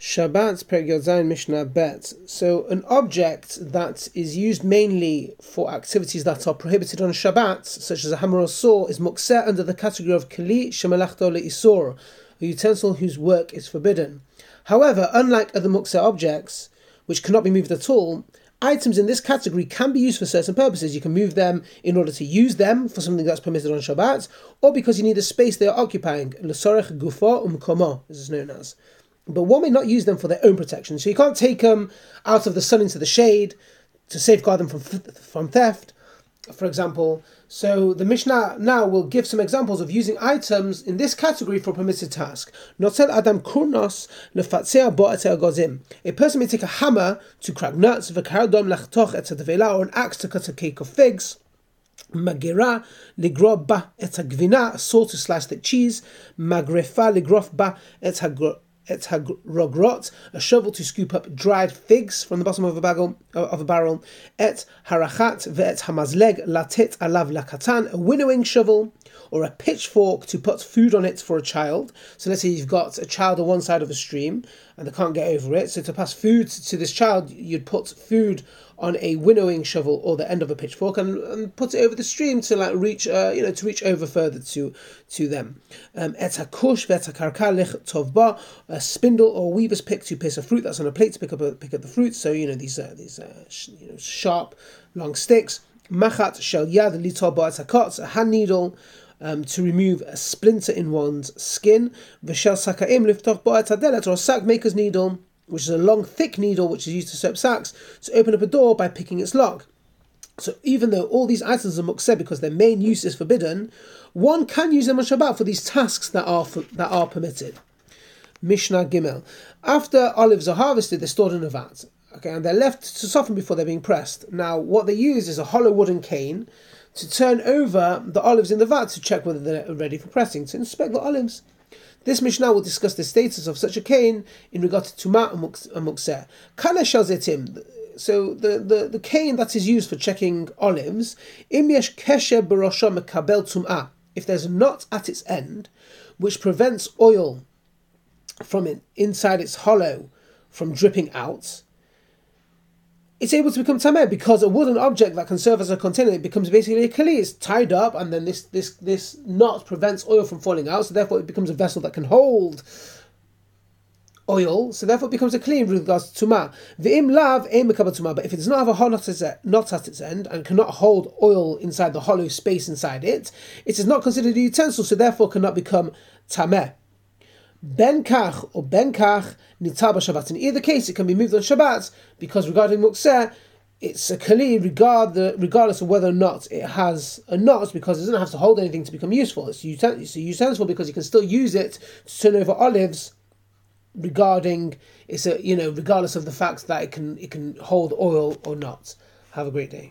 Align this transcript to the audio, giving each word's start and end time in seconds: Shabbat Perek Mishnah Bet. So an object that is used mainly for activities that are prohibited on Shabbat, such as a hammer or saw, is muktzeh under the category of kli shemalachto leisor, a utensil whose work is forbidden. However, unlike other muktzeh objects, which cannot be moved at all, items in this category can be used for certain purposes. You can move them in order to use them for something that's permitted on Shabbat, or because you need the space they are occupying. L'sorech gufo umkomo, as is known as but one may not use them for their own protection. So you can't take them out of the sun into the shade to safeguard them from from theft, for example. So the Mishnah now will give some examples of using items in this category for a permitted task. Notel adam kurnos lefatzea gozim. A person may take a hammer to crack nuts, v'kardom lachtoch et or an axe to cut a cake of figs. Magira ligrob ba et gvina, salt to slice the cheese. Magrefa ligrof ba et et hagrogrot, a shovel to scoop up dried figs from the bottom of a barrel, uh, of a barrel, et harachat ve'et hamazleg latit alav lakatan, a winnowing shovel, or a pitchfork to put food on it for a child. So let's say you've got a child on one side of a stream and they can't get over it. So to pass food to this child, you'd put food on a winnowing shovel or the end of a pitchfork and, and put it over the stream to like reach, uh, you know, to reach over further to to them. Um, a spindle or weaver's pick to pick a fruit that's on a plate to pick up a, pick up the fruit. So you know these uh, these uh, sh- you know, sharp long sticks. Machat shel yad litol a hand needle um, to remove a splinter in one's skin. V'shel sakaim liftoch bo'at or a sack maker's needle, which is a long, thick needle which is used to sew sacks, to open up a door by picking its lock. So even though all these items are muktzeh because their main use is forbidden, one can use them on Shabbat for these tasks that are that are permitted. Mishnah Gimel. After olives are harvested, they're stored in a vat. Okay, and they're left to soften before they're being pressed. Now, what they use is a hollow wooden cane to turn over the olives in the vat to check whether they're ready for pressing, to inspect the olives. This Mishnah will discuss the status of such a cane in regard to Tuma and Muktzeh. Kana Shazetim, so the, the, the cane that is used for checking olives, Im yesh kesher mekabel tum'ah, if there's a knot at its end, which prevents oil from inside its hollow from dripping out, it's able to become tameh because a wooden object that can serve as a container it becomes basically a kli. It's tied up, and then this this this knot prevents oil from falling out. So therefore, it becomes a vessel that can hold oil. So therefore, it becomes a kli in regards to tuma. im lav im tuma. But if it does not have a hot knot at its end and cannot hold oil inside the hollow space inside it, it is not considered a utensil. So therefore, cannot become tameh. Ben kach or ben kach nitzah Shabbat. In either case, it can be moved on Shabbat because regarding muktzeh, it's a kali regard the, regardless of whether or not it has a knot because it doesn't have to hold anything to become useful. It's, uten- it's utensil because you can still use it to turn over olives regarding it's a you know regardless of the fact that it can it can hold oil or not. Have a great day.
Shabbat 0.00 0.64
Perek 0.64 1.26
Mishnah 1.26 1.66
Bet. 1.66 2.14
So 2.24 2.66
an 2.68 2.86
object 2.88 3.72
that 3.72 4.08
is 4.14 4.34
used 4.34 4.64
mainly 4.64 5.34
for 5.42 5.70
activities 5.70 6.24
that 6.24 6.46
are 6.46 6.54
prohibited 6.54 7.02
on 7.02 7.10
Shabbat, 7.10 7.66
such 7.66 8.06
as 8.06 8.10
a 8.10 8.16
hammer 8.16 8.38
or 8.38 8.48
saw, 8.48 8.86
is 8.86 8.98
muktzeh 8.98 9.46
under 9.46 9.62
the 9.62 9.74
category 9.74 10.14
of 10.14 10.30
kli 10.30 10.68
shemalachto 10.68 11.30
leisor, 11.30 11.98
a 12.40 12.46
utensil 12.46 12.94
whose 12.94 13.18
work 13.18 13.52
is 13.52 13.68
forbidden. 13.68 14.22
However, 14.64 15.10
unlike 15.12 15.54
other 15.54 15.68
muktzeh 15.68 16.02
objects, 16.02 16.70
which 17.04 17.22
cannot 17.22 17.44
be 17.44 17.50
moved 17.50 17.70
at 17.70 17.90
all, 17.90 18.24
items 18.62 18.96
in 18.96 19.04
this 19.04 19.20
category 19.20 19.66
can 19.66 19.92
be 19.92 20.00
used 20.00 20.18
for 20.18 20.24
certain 20.24 20.54
purposes. 20.54 20.94
You 20.94 21.02
can 21.02 21.12
move 21.12 21.34
them 21.34 21.62
in 21.84 21.98
order 21.98 22.12
to 22.12 22.24
use 22.24 22.56
them 22.56 22.88
for 22.88 23.02
something 23.02 23.26
that's 23.26 23.40
permitted 23.40 23.70
on 23.70 23.80
Shabbat, 23.80 24.28
or 24.62 24.72
because 24.72 24.96
you 24.96 25.04
need 25.04 25.18
the 25.18 25.22
space 25.22 25.58
they 25.58 25.68
are 25.68 25.78
occupying. 25.78 26.32
L'sorech 26.40 26.96
gufo 26.96 27.46
umkomo, 27.46 28.00
as 28.08 28.18
is 28.18 28.30
known 28.30 28.48
as 28.48 28.76
but 29.30 29.44
one 29.44 29.62
may 29.62 29.70
not 29.70 29.86
use 29.86 30.04
them 30.04 30.16
for 30.16 30.28
their 30.28 30.44
own 30.44 30.56
protection. 30.56 30.98
So 30.98 31.08
you 31.08 31.16
can't 31.16 31.36
take 31.36 31.60
them 31.60 31.90
out 32.26 32.46
of 32.46 32.54
the 32.54 32.62
sun 32.62 32.80
into 32.80 32.98
the 32.98 33.06
shade 33.06 33.54
to 34.10 34.18
safeguard 34.18 34.60
them 34.60 34.68
from 34.68 34.80
from 34.80 35.48
theft, 35.48 35.92
for 36.52 36.66
example. 36.66 37.22
So 37.52 37.94
the 37.94 38.04
Mishnah 38.04 38.58
now 38.60 38.86
will 38.86 39.02
give 39.02 39.26
some 39.26 39.40
examples 39.40 39.80
of 39.80 39.90
using 39.90 40.16
items 40.20 40.82
in 40.82 40.98
this 40.98 41.14
category 41.14 41.58
for 41.58 41.70
a 41.70 41.74
permitted 41.74 42.12
task. 42.12 42.52
Notel 42.78 43.10
adam 43.10 43.40
kurnos 43.40 44.06
lefatzea 44.36 44.94
gozim. 44.94 45.80
A 46.04 46.12
person 46.12 46.38
may 46.38 46.46
take 46.46 46.62
a 46.62 46.66
hammer 46.66 47.18
to 47.40 47.52
crack 47.52 47.74
nuts, 47.74 48.10
v'kardom 48.12 48.72
lachtoch 48.72 49.14
et 49.14 49.30
or 49.60 49.82
an 49.82 49.90
axe 49.94 50.16
to 50.18 50.28
cut 50.28 50.48
a 50.48 50.52
cake 50.52 50.80
of 50.80 50.88
figs. 50.88 51.38
Magira 52.12 52.84
ligrob 53.18 53.66
ba 53.66 53.92
et 53.98 54.12
gvina, 54.12 54.78
salt 54.78 55.10
to 55.10 55.16
slice 55.16 55.46
the 55.46 55.56
cheese. 55.56 56.02
Magrefa 56.38 57.12
ligrof 57.12 57.54
ba 57.56 57.76
et 58.00 58.14
et 58.90 59.00
hagrogrot, 59.02 60.10
a 60.32 60.40
shovel 60.40 60.72
to 60.72 60.84
scoop 60.84 61.14
up 61.14 61.34
dried 61.34 61.72
figs 61.72 62.24
from 62.24 62.38
the 62.38 62.44
bottom 62.44 62.64
of 62.64 62.76
a 62.76 62.80
barrel, 62.80 63.16
uh, 63.34 63.46
of 63.46 63.60
a 63.60 63.64
barrel, 63.64 64.02
et 64.38 64.64
harachat 64.88 65.48
ve'et 65.48 65.82
hamazleg 65.82 66.46
latit 66.46 66.98
alav 66.98 67.30
lakatan, 67.30 67.90
a 67.92 67.96
winnowing 67.96 68.42
shovel, 68.42 68.92
or 69.30 69.44
a 69.44 69.50
pitchfork 69.50 70.26
to 70.26 70.38
put 70.38 70.60
food 70.60 70.94
on 70.94 71.04
it 71.04 71.20
for 71.20 71.36
a 71.36 71.42
child. 71.42 71.92
So 72.16 72.30
let's 72.30 72.42
say 72.42 72.48
you've 72.48 72.66
got 72.66 72.98
a 72.98 73.06
child 73.06 73.38
on 73.38 73.46
one 73.46 73.60
side 73.60 73.82
of 73.82 73.90
a 73.90 73.94
stream 73.94 74.44
and 74.76 74.86
they 74.86 74.92
can't 74.92 75.14
get 75.14 75.28
over 75.28 75.54
it. 75.54 75.70
So 75.70 75.82
to 75.82 75.92
pass 75.92 76.12
food 76.12 76.48
to 76.48 76.76
this 76.76 76.92
child, 76.92 77.30
you'd 77.30 77.66
put 77.66 77.88
food 77.88 78.42
on 78.80 78.96
a 79.00 79.16
winnowing 79.16 79.62
shovel 79.62 80.00
or 80.02 80.16
the 80.16 80.28
end 80.30 80.42
of 80.42 80.50
a 80.50 80.56
pitchfork 80.56 80.96
and, 80.96 81.18
and 81.18 81.54
put 81.54 81.74
it 81.74 81.80
over 81.80 81.94
the 81.94 82.02
stream 82.02 82.40
to 82.40 82.56
like 82.56 82.74
reach, 82.74 83.06
uh, 83.06 83.30
you 83.34 83.42
know, 83.42 83.52
to 83.52 83.66
reach 83.66 83.82
over 83.82 84.06
further 84.06 84.40
to 84.40 84.72
to 85.10 85.28
them. 85.28 85.60
Um, 85.94 86.16
a 88.68 88.80
spindle 88.80 89.28
or 89.28 89.52
weaver's 89.52 89.80
pick 89.80 90.04
to 90.04 90.16
pick 90.16 90.36
a 90.36 90.42
fruit 90.42 90.62
that's 90.62 90.80
on 90.80 90.86
a 90.86 90.92
plate 90.92 91.12
to 91.12 91.18
pick 91.18 91.32
up 91.32 91.40
a, 91.40 91.52
pick 91.52 91.74
up 91.74 91.82
the 91.82 91.88
fruit. 91.88 92.14
So 92.14 92.32
you 92.32 92.46
know 92.46 92.54
these 92.54 92.78
uh, 92.78 92.94
these 92.96 93.18
uh, 93.18 93.44
sh- 93.48 93.68
you 93.68 93.88
know, 93.88 93.96
sharp 93.96 94.54
long 94.94 95.14
sticks. 95.14 95.60
Machat 95.90 96.40
shel 96.40 96.66
yad 96.66 96.94
litol 97.02 97.98
a 97.98 98.06
hand 98.06 98.30
needle 98.30 98.76
um, 99.20 99.44
to 99.44 99.62
remove 99.62 100.00
a 100.02 100.16
splinter 100.16 100.72
in 100.72 100.90
one's 100.90 101.30
skin. 101.40 101.92
V'shel 102.24 102.54
sakaim 102.54 103.06
liftoch 103.06 103.42
bo'at 103.42 104.06
or 104.06 104.12
a 104.12 104.16
sack 104.16 104.44
maker's 104.44 104.74
needle, 104.74 105.18
which 105.50 105.62
is 105.62 105.68
a 105.70 105.78
long, 105.78 106.04
thick 106.04 106.38
needle 106.38 106.68
which 106.68 106.86
is 106.86 106.94
used 106.94 107.08
to 107.08 107.16
sew 107.16 107.34
sacks, 107.34 107.72
to 108.02 108.12
open 108.12 108.34
up 108.34 108.42
a 108.42 108.46
door 108.46 108.74
by 108.74 108.88
picking 108.88 109.20
its 109.20 109.34
lock. 109.34 109.66
So 110.38 110.54
even 110.62 110.90
though 110.90 111.04
all 111.04 111.26
these 111.26 111.42
items 111.42 111.78
are 111.78 111.82
muktzeh 111.82 112.16
because 112.16 112.40
their 112.40 112.50
main 112.50 112.80
use 112.80 113.04
is 113.04 113.14
forbidden, 113.14 113.70
one 114.12 114.46
can 114.46 114.72
use 114.72 114.86
them 114.86 114.98
on 114.98 115.04
Shabbat 115.04 115.36
for 115.36 115.44
these 115.44 115.64
tasks 115.64 116.08
that 116.10 116.24
are 116.24 116.44
that 116.44 116.90
are 116.90 117.06
permitted. 117.06 117.58
Mishnah 118.42 118.86
Gimel. 118.86 119.22
After 119.64 120.12
olives 120.16 120.48
are 120.48 120.56
harvested, 120.56 121.00
they're 121.00 121.08
stored 121.08 121.32
in 121.32 121.44
a 121.44 121.50
vat. 121.50 121.84
Okay, 122.16 122.30
and 122.30 122.44
they're 122.44 122.54
left 122.54 122.82
to 122.96 123.06
soften 123.06 123.34
before 123.34 123.54
they're 123.54 123.66
being 123.66 123.82
pressed. 123.82 124.32
Now, 124.32 124.58
what 124.58 124.86
they 124.86 124.94
use 124.94 125.28
is 125.28 125.38
a 125.38 125.44
hollow 125.44 125.70
wooden 125.70 126.00
cane 126.00 126.48
to 126.94 127.08
turn 127.08 127.40
over 127.42 128.02
the 128.04 128.20
olives 128.20 128.50
in 128.50 128.58
the 128.58 128.66
vat 128.66 128.86
to 128.86 129.00
check 129.00 129.24
whether 129.24 129.38
they're 129.38 129.72
ready 129.72 129.96
for 129.96 130.08
pressing, 130.08 130.44
to 130.46 130.56
inspect 130.56 130.92
the 130.92 130.98
olives. 130.98 131.42
This 132.04 132.22
Mishnah 132.22 132.52
will 132.52 132.62
discuss 132.62 132.94
the 132.94 133.04
status 133.04 133.46
of 133.46 133.58
such 133.58 133.76
a 133.76 133.80
cane 133.82 134.24
in 134.52 134.62
regard 134.62 134.84
to 134.84 135.08
Tuma 135.08 135.32
and 135.32 135.86
Muktzeh. 135.86 136.26
Kana 136.56 136.80
Shazetim, 136.80 137.62
so 137.96 138.32
the, 138.32 138.58
the, 138.58 138.88
the 138.88 138.98
cane 138.98 139.36
that 139.36 139.54
is 139.54 139.68
used 139.68 139.90
for 139.90 139.96
checking 139.96 140.48
olives, 140.58 141.14
Im 141.50 141.68
yesh 141.70 141.94
kesher 141.96 142.40
mekabel 142.40 143.42
tum'ah, 143.42 143.90
if 144.14 144.24
there's 144.24 144.46
a 144.46 144.50
knot 144.50 144.86
at 144.90 145.08
its 145.10 145.22
end, 145.26 145.68
which 146.16 146.40
prevents 146.40 146.88
oil 146.98 147.44
from 148.42 148.80
inside 148.96 149.40
its 149.40 149.56
hollow 149.56 150.08
from 150.48 150.72
dripping 150.74 151.12
out, 151.12 151.62
it's 153.20 153.34
able 153.34 153.52
to 153.52 153.60
become 153.60 153.78
tameh 153.78 154.08
because 154.08 154.42
a 154.42 154.48
wooden 154.48 154.78
object 154.78 155.14
that 155.14 155.26
can 155.26 155.36
serve 155.36 155.60
as 155.60 155.68
a 155.68 155.76
container 155.76 156.10
it 156.10 156.22
becomes 156.22 156.48
basically 156.48 156.84
a 156.84 156.88
kli. 156.88 157.18
It's 157.18 157.34
tied 157.34 157.72
up, 157.72 157.94
and 157.94 158.10
then 158.10 158.24
this 158.24 158.42
this 158.44 158.74
this 158.76 159.18
knot 159.26 159.66
prevents 159.66 160.08
oil 160.08 160.24
from 160.24 160.40
falling 160.40 160.68
out. 160.68 160.86
So 160.86 160.94
therefore, 160.94 161.20
it 161.20 161.26
becomes 161.26 161.50
a 161.50 161.54
vessel 161.54 161.82
that 161.82 161.92
can 161.92 162.04
hold 162.04 162.62
oil. 164.26 164.72
So 164.72 164.86
therefore, 164.86 165.08
it 165.08 165.12
becomes 165.12 165.34
a 165.34 165.38
kli 165.38 165.60
in 165.60 165.68
regards 165.68 166.10
to 166.12 166.26
tuma. 166.26 166.54
im 166.82 167.10
lav 167.10 167.46
im 167.52 167.68
tuma. 167.68 168.16
But 168.16 168.24
if 168.24 168.32
it 168.32 168.36
does 168.36 168.48
not 168.48 168.58
have 168.58 168.68
a 168.68 168.72
hot 168.72 168.90
knot 169.44 169.72
at 169.74 169.86
its 169.86 170.00
end 170.00 170.26
and 170.28 170.42
cannot 170.42 170.70
hold 170.70 171.14
oil 171.22 171.56
inside 171.56 171.92
the 171.92 172.00
hollow 172.00 172.28
space 172.28 172.70
inside 172.70 173.04
it, 173.04 173.30
it 173.66 173.78
is 173.78 173.86
not 173.86 174.02
considered 174.02 174.34
a 174.34 174.40
utensil. 174.40 174.82
So 174.82 174.94
therefore, 174.94 175.28
cannot 175.28 175.54
become 175.54 175.92
tameh. 176.30 176.72
Ben 177.62 178.02
kach 178.04 178.48
or 178.52 178.62
ben 178.62 178.92
kach 178.92 179.36
nitzah 179.62 179.94
Shabbat. 179.94 180.30
In 180.30 180.36
either 180.36 180.60
case, 180.60 180.88
it 180.88 180.94
can 180.94 181.06
be 181.06 181.14
moved 181.14 181.34
on 181.34 181.40
Shabbat 181.40 181.90
because 182.18 182.48
regarding 182.48 182.80
muktzeh, 182.80 183.34
it's 183.80 184.10
a 184.10 184.16
kali 184.16 184.58
regard 184.58 185.14
the, 185.14 185.34
regardless 185.38 185.80
of 185.80 185.88
whether 185.88 186.08
or 186.08 186.12
not 186.12 186.46
it 186.50 186.66
has 186.66 187.20
a 187.28 187.36
knot 187.36 187.72
because 187.72 187.98
it 187.98 188.02
doesn't 188.02 188.20
have 188.20 188.30
to 188.30 188.38
hold 188.38 188.58
anything 188.58 188.84
to 188.84 188.92
become 188.92 189.12
useful. 189.12 189.48
It's, 189.48 189.62
uten- 189.62 190.00
it's 190.00 190.16
utensil 190.16 190.66
because 190.66 190.86
you 190.88 190.94
can 190.94 191.02
still 191.02 191.22
use 191.22 191.54
it 191.54 191.78
to 192.06 192.18
turn 192.18 192.36
over 192.36 192.52
olives 192.52 193.14
regarding 193.94 194.76
it's 195.08 195.26
a 195.26 195.44
you 195.44 195.56
know 195.56 195.70
regardless 195.70 196.14
of 196.14 196.24
the 196.24 196.30
fact 196.30 196.68
that 196.68 196.82
it 196.82 196.92
can 196.92 197.18
it 197.18 197.30
can 197.30 197.56
hold 197.56 197.92
oil 197.94 198.36
or 198.46 198.54
not. 198.54 198.94
Have 199.32 199.46
a 199.46 199.50
great 199.50 199.70
day. 199.70 199.78